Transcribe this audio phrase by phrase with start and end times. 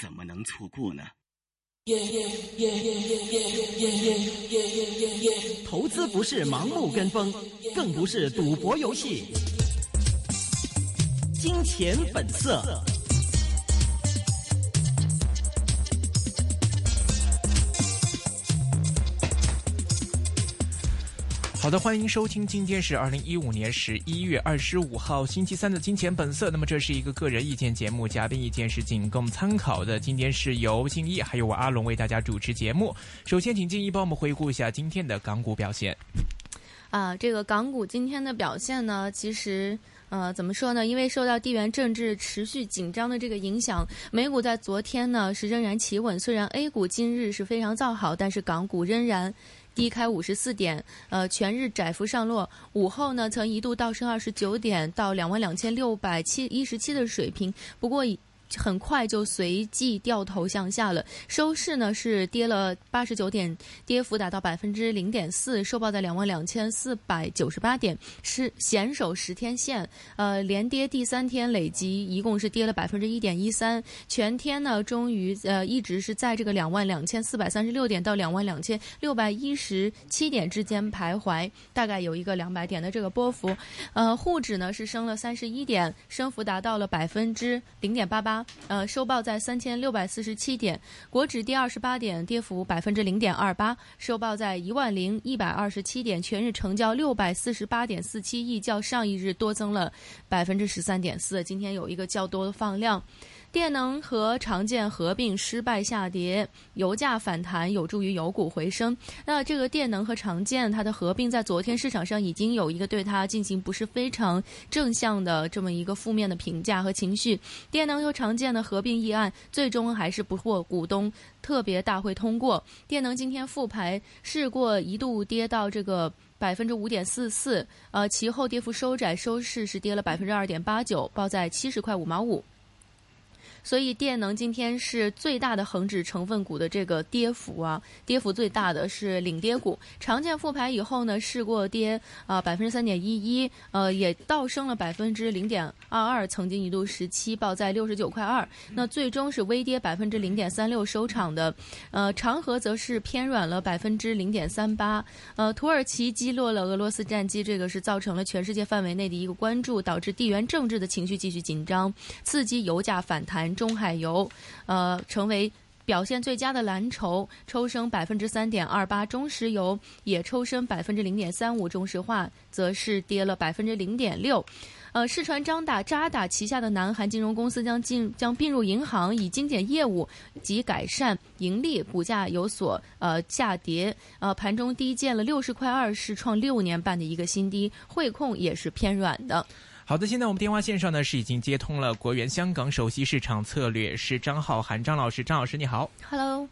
[0.00, 1.04] 怎么能错过呢？
[5.64, 7.32] 投资不是盲目跟风，
[7.76, 9.26] 更不是赌博游戏。
[11.32, 12.62] 金钱本色。
[21.64, 26.48] 好的，欢迎收听，今天是二零一五年十一月二十五号星期三的《金钱本色》。
[26.50, 29.98] 那么这是一个个人意见节目，嘉宾意见是仅供参考的。
[29.98, 32.94] 今天是由静一还有我阿龙为大家主持节目。
[33.24, 35.96] 首先，请静一帮我们回顾一下今天的港股表现。
[36.90, 39.76] 啊，这个港股今天的表现呢，其实
[40.10, 40.86] 呃，怎么说呢？
[40.86, 46.20] 因为受到地缘政治持续紧张的这个影响，美股在昨天呢是仍然企稳。
[46.20, 49.32] 虽然 A 股今日是非常造好，但是港股仍然。
[49.74, 52.48] 低开五十四点，呃，全日窄幅上落。
[52.74, 57.52] 午后呢，曾一度倒升二十九点，到两万两千六百七一十七的水平。
[57.80, 58.04] 不过
[58.56, 83.56] 很快就随即掉头向下了，收市呢是跌了八十九点，跌幅达到百分之零点四，收报在两万两千四百九十八点，是险守十天线，呃，连跌第三天，累计一共是跌了百分之一点一三，全天呢终于呃一直是在这个两万两千四百三十六点到两万两千六百一十七点之间徘徊，大概有一个两百点的这个波幅，
[83.92, 88.43] 呃，沪指呢是升了三十一点，升幅达到了百分之零点八八。
[88.68, 99.92] 呃，收报在三千六百四十七点，国指跌二十八点，跌幅百分之零点二八，收报在一万零一百二十七点，全日成交六百四十八点四七亿，较上一日多增了
[100.28, 101.42] 百分之十三点四。
[101.44, 103.02] 今天有一个较多的放量。
[103.54, 108.96] 电能和长建合并失败下跌，油价反弹有助于油股回升。
[109.24, 117.38] 那这个电能和长建它的合并在昨天市场上已经有一个对它进行不是非常正向的这么一个负面的评价和情绪。
[117.70, 122.60] 电能和长建的合并议案最终还是不获股东特别大会通过。
[122.88, 132.42] 电能今天复牌试过一度跌到这个百分之五点四四，呃，其后跌幅收窄，收市是跌了百分之二点八九，报在七十块五毛五。
[133.64, 139.76] 所以电能今天是最大的恒指成分股的这个跌幅啊，跌幅最大的是领跌股。
[139.98, 151.54] 长建复牌以后呢，试过跌啊百分之三点一一，呃也倒升了百分之零点二二，曾经一度十七报在六十九块二，那最终是微跌百分之零点三六收场的。
[151.90, 155.02] 呃，长和则是偏软了百分之零点三八。
[155.36, 161.92] 呃，土耳其击落了俄罗斯战机，这个是造成了全世界范围内的一个关注，导致地缘政治的情绪继续紧张，
[162.24, 163.53] 刺激油价反弹。
[163.54, 164.28] 中海油，
[164.66, 165.50] 呃，成为
[165.84, 169.04] 表现最佳的蓝筹，抽升百分之三点二八。
[169.04, 174.44] 中石油也抽升百分之零点三五，中石化则是跌了百分之零点六。
[174.92, 180.08] 呃，世传张打渣打旗下的南韩金融公司将进将并入银行，以精简业务
[180.40, 187.70] 及改善盈利，股价有所呃下跌，呃，盘中低见了六十块二，是创六年半的一个新低。
[187.88, 189.44] 汇控也是偏软的。
[189.86, 196.48] 好的，现在我们电话线上呢是已经接通了国元香港首席市场策略师张浩涵张老师，张老师你好，Hello，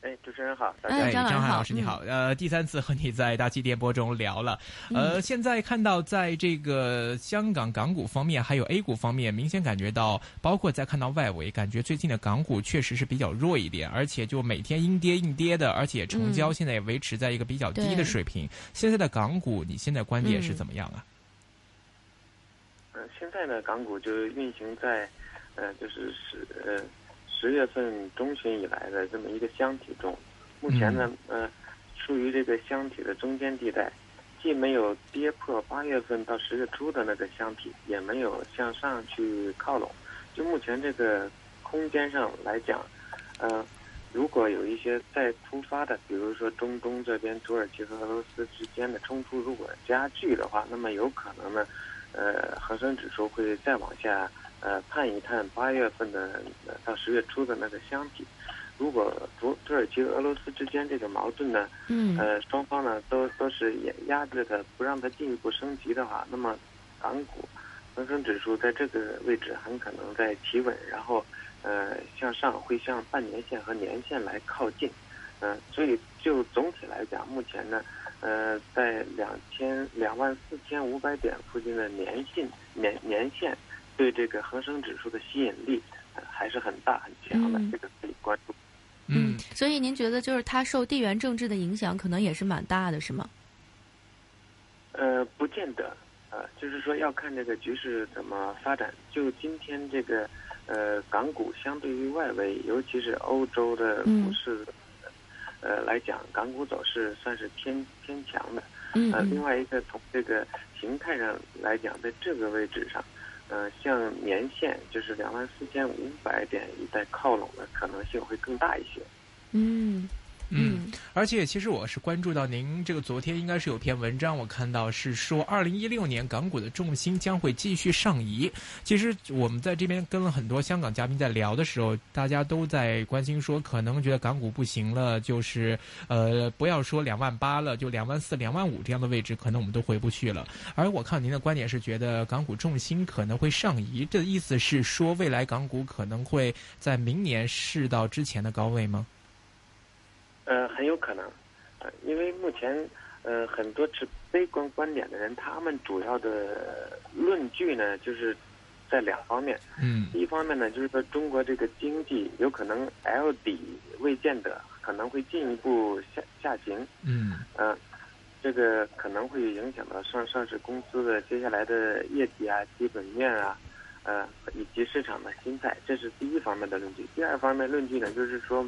[0.00, 4.58] 哎，主持人好，哎，张张老师你好，呃，第三次和你在大气电波中聊了，
[4.92, 18.48] 呃，现在看到在这个香港港股方面，还有 A 股方面，明显感觉到，包括在看到外围，感觉最近的港股确实是比较弱一点，而且就每天阴跌阴跌的，而且成交现在也维持在一个比较低的水平。
[18.72, 21.04] 现在的港股，你现在观点是怎么样啊？
[23.18, 25.08] 现在呢，港股就运行在，
[25.56, 26.80] 呃，就是十呃
[27.28, 30.16] 十月份中旬以来的这么一个箱体中，
[30.60, 31.50] 目前呢，呃，
[31.96, 33.90] 处于这个箱体的中间地带，
[34.42, 39.90] 既没有跌破八月份到十月初的那个箱体，也没有向上去靠拢，
[40.34, 41.30] 就目前这个
[41.62, 42.80] 空间上来讲，
[43.38, 43.64] 呃，
[44.12, 51.66] 如果有一些再突发的，比如说中东这边土耳其和俄罗斯之间的冲突如果加剧的话，那么有可能呢。
[52.16, 54.30] 呃，恒生指数会再往下，
[54.60, 56.40] 呃，探一探八月份的
[56.84, 58.24] 到十月初的那个箱体。
[58.78, 66.56] 如果土土耳其俄罗斯之间这个矛盾呢，嗯，呃，双方呢都都是压压制它，不让它进一步升级的话，那么
[67.00, 67.48] 港股
[67.94, 71.24] 恒生指数在这个位置很可能在企稳，然后
[71.62, 74.90] 呃向上会向半年线和年线来靠近。
[75.40, 77.84] 嗯，所以就总体来讲，目前呢。
[78.20, 83.56] 呃，在两千两万四千五百点附近的年线年年线，
[83.96, 85.82] 对这个恒生指数的吸引力
[86.30, 88.54] 还是很大很强的，这个可以关注。
[89.06, 93.28] 嗯，所以您觉得就是它受地缘政治的影响，可能也是蛮大的，是吗？
[94.92, 95.94] 呃，不见得。
[96.30, 98.92] 呃，就是说要看这个局势怎么发展。
[99.12, 100.28] 就今天这个，
[100.66, 104.66] 呃，港股相对于外围，尤其是欧洲的股市，
[105.64, 108.62] 呃来讲，港股走势算是偏偏强的。
[108.94, 109.10] 嗯。
[109.12, 110.46] 呃，另外一个从这个
[110.78, 113.02] 形态上来讲，在这个位置上，
[113.48, 119.00] 呃，像年线就是两万四千五百点一带靠拢的可能性会更大一些。
[119.52, 120.06] 嗯。
[120.50, 128.50] 嗯，而且其实我是关注到您这个昨天应该是有篇文章，我看到是说二零一六年港股的重心将会继续上移。
[128.84, 140.46] 其实我们在这边跟了很多香港嘉宾在聊的时候，大家都在关心说，可能觉得港股不行了，就是呃不要说两万八了，就两万四、两万五这样的位置，可能我们都回不去了。
[140.76, 149.04] 而我看您的观点是觉得港股重心可能会上移，这意思是说未来港股可能会在明年试到之前的高位吗？
[150.44, 151.24] 呃，很有可能，
[151.78, 152.88] 呃，因为目前，
[153.22, 158.36] 呃，很多持悲观观点的人，他们主要的论据呢，就是
[158.90, 159.58] 在两方面。
[159.82, 160.08] 嗯。
[160.12, 163.58] 一方面呢，就是说中国这个经济有可能 L 底
[164.00, 166.86] 未见得，可能会进一步下下行。
[167.04, 167.38] 嗯。
[167.56, 167.76] 呃，
[168.42, 173.56] 这个可能会影响到上上市公司的接下来的业绩啊、基本面啊。
[174.04, 177.06] 呃，以及市场的心态，这是第一方面的论据。
[177.14, 178.62] 第二方面论据呢，就是说，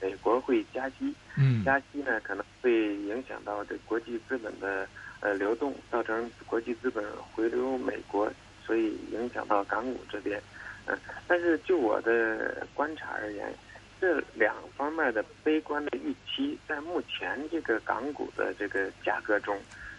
[0.00, 4.88] 美国会加息，嗯，加息呢可能会影响到这国际资本的
[5.20, 7.04] 呃流动，造成国际资本
[7.34, 8.32] 回流美国，
[8.64, 10.40] 所以影响到港股这边。
[10.86, 13.52] 嗯，但是就我的观察而言，
[14.00, 19.54] 这两方面的悲观的预期，在目前这个港股的这个价格中。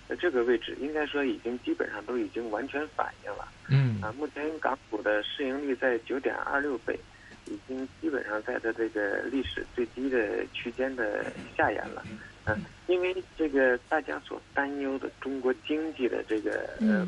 [0.10, 3.48] 在这个位置，应该说已经基本上都已经完全反映了。
[3.70, 7.00] 嗯啊，目前港股的市盈率在九点二六倍，
[7.46, 12.04] 已经基本上在它这个历史最低的区间的下沿了。
[12.48, 12.58] 嗯，
[12.88, 17.08] 因为这个大家所担忧的中国经济的这个呃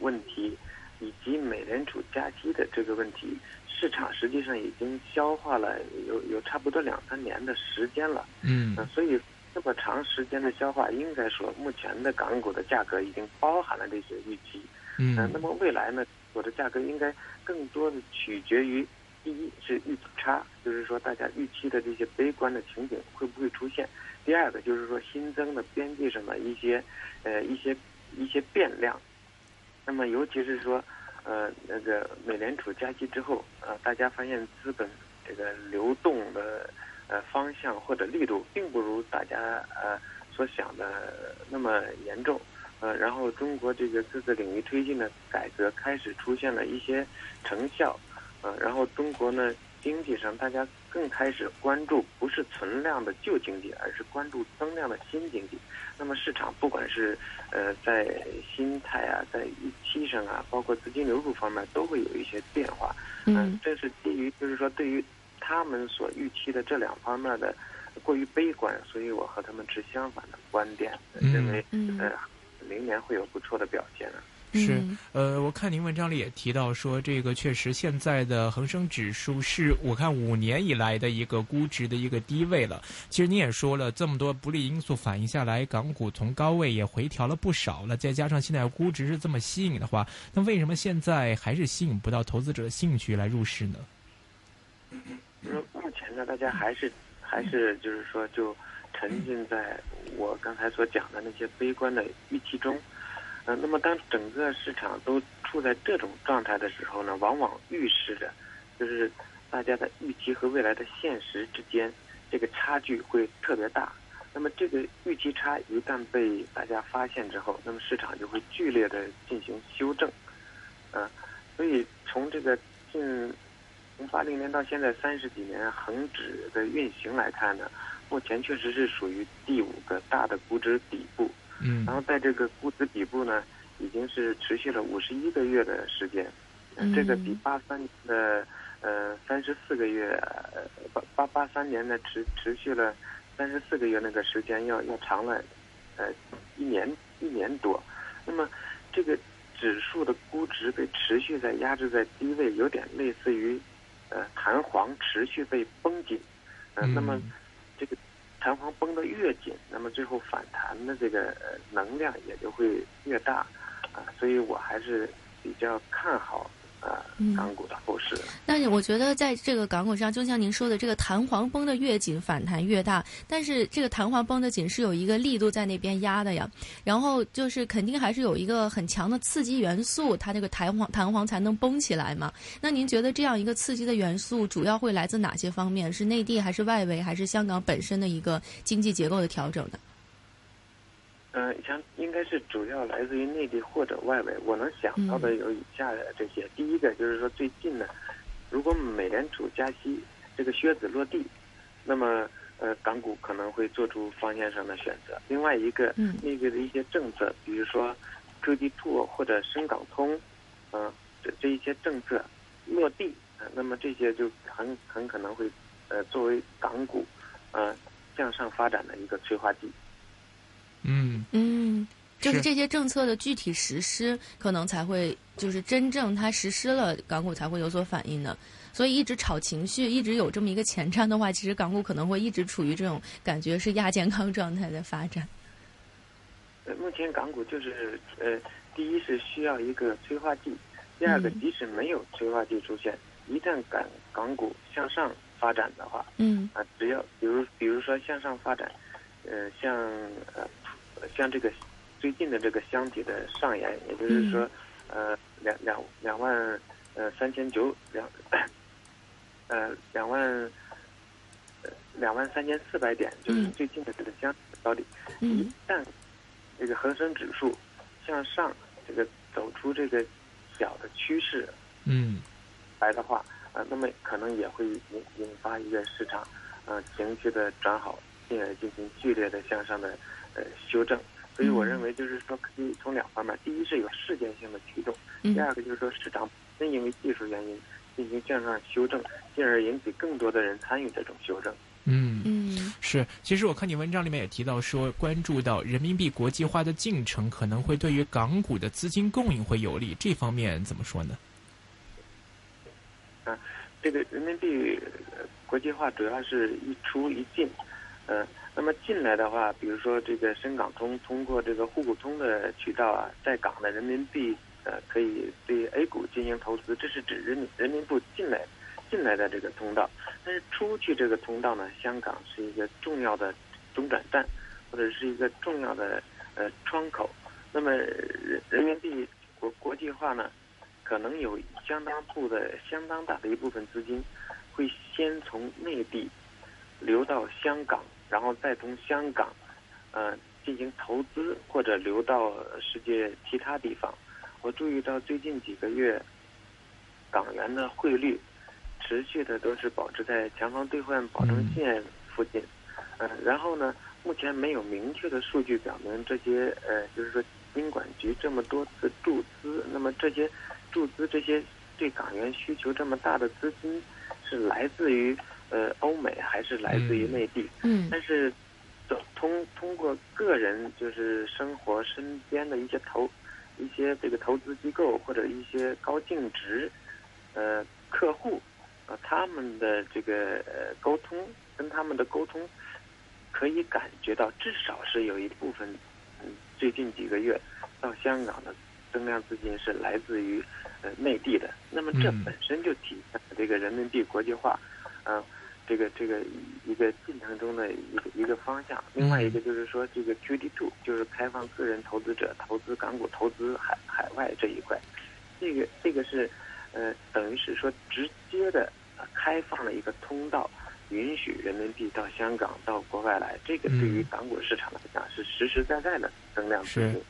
[0.00, 0.54] 问题，
[1.00, 3.34] 以及美联储加息的这个问题，
[3.66, 8.26] 市场实际上已经消化了有有差不多两三年的时间了。
[8.42, 9.18] 嗯，所以。
[9.56, 14.60] 这么长时间的消化，应该说，目前的港股的价格已经包含了这些预期。
[14.98, 16.04] 嗯，那么未来呢，
[16.34, 17.10] 我的价格应该
[17.42, 18.86] 更多的取决于，
[19.24, 23.86] 第一是预期差，就是说大家预期的这些悲观的情景会不会出现；
[24.26, 26.84] 第二个就是说新增的边际上的一些，
[27.22, 27.74] 呃一些
[28.18, 29.00] 一些变量。
[29.86, 30.84] 那么尤其是说，
[31.24, 34.86] 呃那个美联储加息之后，呃大家发现资本
[35.26, 36.68] 这个流动的。
[37.08, 39.96] 呃，方向或者力度并不如大家呃
[40.32, 42.40] 所想的那么严重，
[42.80, 47.06] 呃，然后中国这个各个领域推进的改革开始出现了一些
[47.44, 47.96] 成效，
[48.42, 55.56] 呃，然后中国呢经济上大家更开始关注不是存量的旧经济，而是关注增量的新经济。
[55.96, 57.16] 那么市场不管是
[57.52, 58.20] 呃在
[58.54, 62.94] 心态啊，在预期上啊，包括资金流入方面都会有一些变化。
[63.26, 65.04] 嗯，这是基于就是说对于。
[65.46, 67.54] 他们所预期的这两方面的
[68.02, 71.64] 过于悲观，所以我和他们持相反的观点，认为
[72.00, 72.10] 呃
[72.68, 74.18] 明年会有不错的表现啊。
[74.54, 74.82] 是，
[75.12, 82.82] 呃，我看您文章里也提到说，这个确实现在的恒生指数是我看五年以来的一个估值的一个低位了。
[83.10, 87.96] 其实你也说了，这么多不利因素反映下来，港股从高位也回调了不少了。
[87.96, 93.78] 再加上现在估值是这么吸引的话，那为什么现在还是吸引不到投资者的兴趣来入市呢？
[95.46, 96.90] 是目前呢，大家还是
[97.20, 98.54] 还是就是说，就
[98.92, 99.78] 沉浸在
[100.16, 102.78] 我刚才所讲的那些悲观的预期中。
[103.44, 108.30] 嗯，那么当整个市场都处在这种状态的时候呢，往往预示着，
[108.78, 109.10] 就是
[109.50, 111.92] 大家的预期和未来的现实之间
[112.30, 113.92] 这个差距会特别大。
[114.34, 120.10] 那么这个预期差一旦被大家发现之后，那么市场就会剧烈的进行修正。
[120.92, 121.08] 嗯，
[121.56, 122.58] 所以从这个
[122.92, 123.32] 近。
[123.96, 127.70] 从八零年到现在三十几年，恒指的运行来看呢，
[128.10, 131.30] 目前确实是属于第五个大的估值底部。
[131.62, 131.84] 嗯。
[131.86, 133.42] 然后在这个估值底部呢，
[133.78, 136.26] 已经是持续了五十一个月的时间。
[136.76, 136.94] 嗯。
[136.94, 138.46] 这个比八三的
[138.82, 140.22] 呃三十四个月，
[140.92, 142.94] 八八八三年的持持续了
[143.36, 145.42] 三十四个月那个时间要要长了，
[145.96, 146.12] 呃
[146.58, 146.86] 一年
[147.20, 147.82] 一年多。
[148.26, 148.46] 那么
[148.92, 149.16] 这个
[149.58, 153.58] 指数的估值被持续在压制在低位，有点类似于。
[154.10, 156.20] 呃，弹簧持续被绷紧，
[156.74, 157.20] 呃，那么
[157.78, 157.96] 这个
[158.40, 161.36] 弹簧绷得越紧，那么最后反弹的这个
[161.72, 163.46] 能量也就会越大，
[163.92, 165.08] 啊，所以我还是
[165.42, 166.50] 比较看好
[166.86, 168.16] 呃嗯港股的后市。
[168.46, 173.04] 那我觉得在这个港股上，就像您说的，这个弹簧绷的越紧，反弹越大。
[173.26, 176.48] 但是这个弹簧绷的紧是有一个力度在那边压的呀，
[176.84, 182.32] 然后就是肯定还是有一个很强的刺激元素，它这个弹簧弹簧才能绷起来嘛。
[182.60, 185.92] 那您觉得这样一个刺激的元素主要会来自哪些方面？
[185.92, 189.78] 是内地还是外围，还是香港本身的一个经济结构的调整呢？
[191.38, 194.34] 嗯、像应该是主要来自于内地或者外围。
[194.46, 197.86] 我能想到的有以下的这些：第一个就是说，最近呢，
[198.48, 200.02] 如果美联储加息，
[200.34, 201.22] 这个靴子落地，
[201.84, 202.26] 那么
[202.58, 205.20] 呃，港股可能会做出方向上的选择。
[205.28, 207.94] 另外一个，嗯内地的一些政策，比如说
[208.40, 210.18] 科技兔或者深港通，
[210.72, 210.90] 嗯、
[211.22, 212.24] 这这一些政策
[212.64, 215.50] 落地，呃那么这些就很很可能会
[215.88, 217.04] 呃作为港股
[217.52, 217.76] 呃
[218.16, 219.70] 向上发展的一个催化剂。
[220.86, 221.86] 嗯嗯，
[222.20, 228.36] 就是是这些政策的具体实施，可能才会就是真正它实施了，港股才会有所反应的。
[228.72, 235.26] 所以一直炒情绪，一直有这么一个前瞻的话，其实港股可能会一直处于这种感觉是亚健康状态的发展。
[236.66, 238.38] 呃，目前港股就是呃，
[238.74, 240.54] 第一是需要一个催化剂，
[240.98, 242.96] 第二个嗯即使没有催化剂出现，
[243.28, 248.70] 一旦港港股向上发展的话，嗯啊，只要比如比如说向上发展，
[249.24, 249.74] 呃，像
[250.34, 250.46] 呃
[251.16, 251.50] 像这个
[252.00, 254.48] 最近的这个箱体的上沿，也就是说，
[254.88, 256.60] 呃两两两万
[256.94, 258.08] 呃三千九两
[259.48, 260.22] 呃两万
[261.62, 263.52] 呃两万三千四百点，就是嗯。
[263.52, 264.86] 最近的这个箱体的高点。
[265.20, 265.84] 一嗯旦
[266.58, 267.56] 这个恒生指数
[268.06, 268.54] 向上，
[268.86, 270.04] 这个走出这个
[270.58, 271.48] 小的趋势
[271.84, 272.20] 嗯。
[272.78, 273.24] 来的话，
[273.54, 276.26] 呃，那么可能也会引引发一个市场
[276.66, 277.98] 呃情绪的转好，
[278.28, 279.96] 进而进行剧烈的向上的
[280.36, 280.98] 呃修正。
[281.34, 286.28] 所以我嗯认为就是说，可以从两方面，第一是有事件性的驱动，嗯第二个就是说市场
[286.58, 287.60] 本身因为技术原因
[287.94, 289.02] 进行向上修正，
[289.34, 291.54] 进而引起更多的人参与这种修正。
[291.84, 301.16] 嗯嗯是，其实我看你文章里面也提到说，关注到人民币国际化的进程可能会对于港股的资金供应会有利，这方面怎么说呢？
[303.24, 303.38] 啊
[303.82, 304.80] 这个人民币
[305.12, 307.48] 呃国际化主要是一出一进，
[308.06, 308.26] 呃，
[308.58, 314.34] 那么进来的话，比如说这个深港通通过这个沪股通的渠道啊，在港的人民币
[314.64, 318.40] 呃可以对 A 股进行投资，这是指人民人民币进来
[318.90, 319.90] 进来的这个通道。
[320.24, 323.34] 但是出去这个通道呢，香港是一个重要的
[323.74, 324.26] 中转站，
[324.70, 326.02] 或者是一个重要的
[326.34, 327.10] 呃窗口。
[327.52, 329.06] 那么人人民币
[329.38, 330.30] 国国际化呢，
[330.82, 334.02] 可能有相当部的相当大的一部分资金，
[334.54, 336.08] 会先从内地
[336.80, 339.28] 流到香港，然后再从香港，
[339.92, 343.92] 呃进行投资或者流到世界其他地方。
[344.42, 346.00] 我注意到最近几个月，
[347.10, 348.18] 港元的汇率
[348.80, 351.82] 持续的都是保持在强方兑换保证线
[352.14, 352.40] 附近，
[352.98, 357.20] 呃，然后呢，目前没有明确的数据表明这些呃，就是说
[357.54, 360.30] 金管局这么多次注资，那么这些
[360.70, 361.42] 注资这些
[361.76, 363.82] 对港元需求这么大的资金
[364.28, 365.16] 是来自于
[365.50, 367.48] 呃欧美还是来自于内地？
[367.62, 367.88] 嗯。
[367.90, 368.32] 但是
[368.88, 373.10] 通通通过个人就是生活身边的一些投
[373.58, 376.70] 一些这个投资机构或者一些高净值
[377.34, 378.40] 呃客户
[378.86, 381.26] 呃他们的这个呃沟通
[381.56, 382.48] 跟他们的沟通
[383.32, 385.68] 可以感觉到至少是有一部分
[386.24, 387.40] 嗯最近几个月
[387.80, 388.54] 到香港的
[388.92, 390.42] 增量资金是来自于
[390.80, 392.24] 呃内地的，那么这嗯。
[392.24, 394.58] 本身就体现了这个人民币国际化，
[395.04, 395.22] 呃
[395.66, 396.20] 这个这个
[396.64, 398.82] 一个进程中的一个一个方向。
[398.94, 404.80] 另外一个就是说，这个 QD two 就是开放个人投资者投资港股、投资海海外这一块，
[405.40, 406.30] 这个这个是
[406.72, 410.48] 呃等于是说直接的呃开放了一个通道，
[410.90, 413.38] 允许人民币到香港、到国外来。
[413.44, 414.06] 这个对于嗯。
[414.10, 416.92] 港股市场来讲是实实在在的增量资是。
[416.92, 417.02] 金，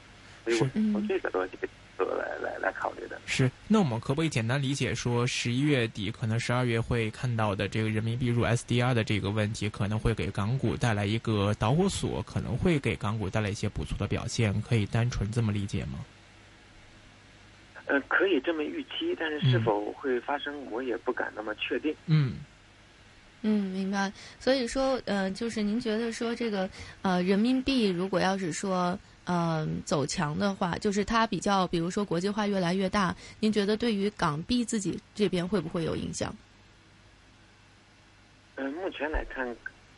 [0.44, 1.56] 所以我嗯从这个逻辑
[2.04, 3.18] 来来来考虑的。
[3.26, 16.04] 是，那我们可不可以简单理解说，十一月底可能十二月会看到的这个人民币入 SDR 的这个问题，可能会给港股带来一个导火索，可能会给港股带来一些不错的表现，可以单纯这么理解吗？
[17.86, 21.94] 呃，可以这么预期，但是是嗯否会发生，我也不敢那么确定。
[22.06, 22.34] 嗯
[23.42, 24.12] 嗯，明白。
[24.40, 26.68] 所以说，呃，就是您觉得说这个
[27.02, 36.34] 呃人民币如果要是说呃走强的话，就是它比较，比如说国际化越来越大，您觉得对于港币自己这边会不会有影响？
[38.54, 39.54] 呃，目前来看，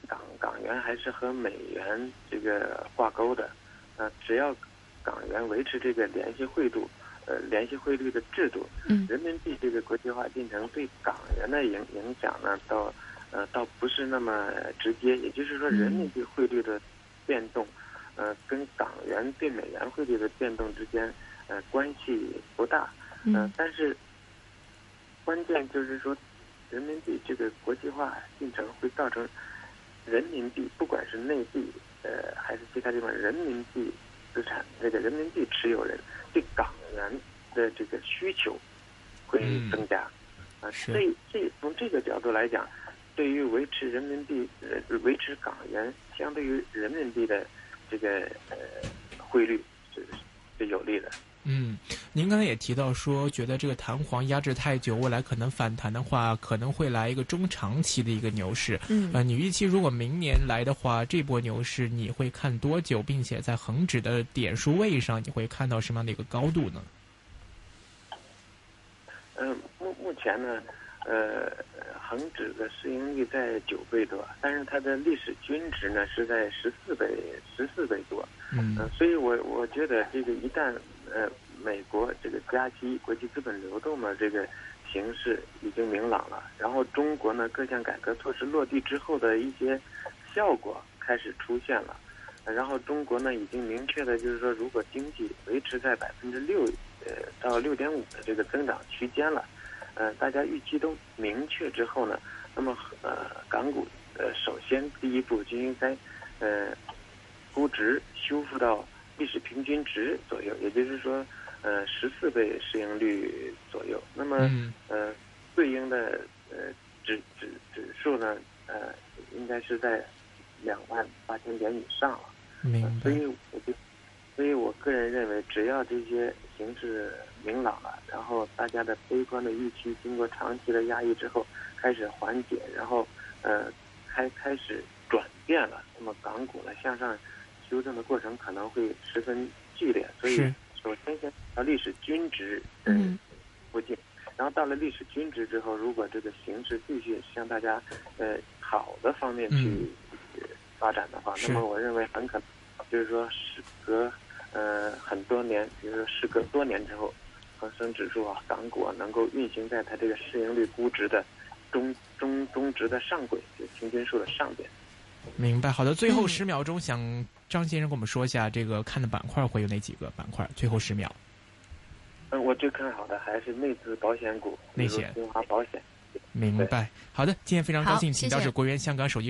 [0.09, 3.49] 港港元还是和美元这个挂钩的。
[3.97, 4.55] 呃，只要
[5.03, 6.89] 港元维持这个联系汇度，
[7.27, 12.93] 呃联系汇率的制度，嗯人民币这个国际化进程对港元的影影响呢，倒
[13.31, 15.17] 呃倒不是那么直接。
[15.17, 16.81] 也就是说，嗯人民币汇率的
[17.27, 17.67] 变动，
[18.19, 21.15] 呃，跟港元对美元汇率的变动之间，
[21.47, 22.81] 呃，关系不大。
[23.27, 23.97] 呃嗯，但是
[25.25, 26.17] 关键就是说，
[26.69, 29.27] 人民币这个国际化进程会造成
[30.05, 31.65] 人民币，不管是内地
[32.03, 33.93] 呃还是其他地方，人民币
[34.35, 35.97] 资产这个人民币持有人
[36.33, 37.21] 对港元
[37.55, 38.59] 的这个需求
[39.27, 40.01] 会嗯增加。
[40.61, 42.69] 啊，是这这从这个角度来讲，
[43.15, 47.47] 对于维持人民币呃维持港元相对于人民币的
[47.91, 48.57] 这个呃
[49.19, 49.63] 汇率
[49.95, 50.07] 是
[50.59, 51.11] 是有利的。
[51.51, 51.79] 嗯，
[52.13, 58.79] 您刚才也提到说，觉得这个弹簧压制太久，未来可能反弹的话，可能会来一个中长期的一个牛市。
[58.89, 66.83] 嗯呃，你预期如果明年来的话，这波牛市你会看多久，并且在恒指的点数位上，你会看到什么样的一个高度呢？
[69.37, 70.61] 嗯，目目前呢，
[71.11, 71.51] 呃，
[72.07, 77.07] 恒指的市盈率在九倍多，但是它的历史均值呢是在十四倍
[77.57, 78.29] 十四倍多。
[78.53, 80.75] 嗯嗯、所以我我觉得这个一旦
[81.11, 81.27] 呃
[81.65, 84.47] 美国这个加息、国际资本流动的这个
[84.93, 89.81] 形势已经明朗了，然后中国呢各项改革措施落地之后的一些
[90.35, 91.97] 效果开始出现了，
[92.45, 96.65] 呃然后中国呢已经明确的就是说，如果经济维持在百分之六
[97.07, 99.45] 呃到六点五的这个增长区间了，
[99.99, 102.19] 呃大家预期都明确之后呢，
[102.55, 103.87] 那么呃港股
[104.17, 105.95] 呃首先第一步就应该
[106.39, 106.75] 呃
[107.53, 108.87] 估值修复到
[109.19, 111.27] 历史平均值左右，也就是说，
[111.63, 114.01] 呃，十四倍市盈率左右。
[114.15, 115.13] 那么，嗯呃，
[115.57, 116.57] 对应的呃
[117.03, 118.37] 指指指数呢，
[118.67, 118.95] 呃，
[119.35, 120.05] 应该是在
[120.63, 122.21] 两万八千点以上了。
[122.63, 122.89] 明白。
[123.03, 123.73] 所以我就，
[124.39, 131.45] 所以我个人认为，只要这些形势明朗了，然后大家的悲观的预期经过长期的压抑之后
[131.77, 133.05] 开始缓解，然后
[133.43, 133.65] 呃
[134.07, 137.19] 开开始转变了，那么港股呢向上
[137.69, 140.37] 修正的过程可能会十分剧烈，所以
[140.81, 143.19] 首先先到历史均值嗯。
[143.73, 143.99] 附近，
[144.37, 147.83] 然后到了历史均值之后，如果这个形势继续向大家
[148.19, 149.91] 呃好的方面去、
[150.79, 154.11] 发展的话，是那么我认为很可能就是说时隔
[154.53, 157.13] 呃很多年，比如说时隔多年之后，
[157.59, 161.25] 恒生指数啊、港股啊能够运行在它这个市盈率估值的
[161.71, 164.69] 中中中值的上轨，就平均数的上边。
[165.37, 165.71] 明白。
[165.71, 166.99] 好的，最后嗯十秒钟，想
[167.49, 170.49] 张先生跟我们说一下，这个看的板块会有哪几个板块？
[170.55, 171.15] 最后十秒。
[172.31, 175.83] 嗯，我最看好的还是内资保险股，比如内险新华保险。
[176.33, 176.89] 明白。
[177.13, 179.27] 好的，今天非常高兴，请到是国元香港手机。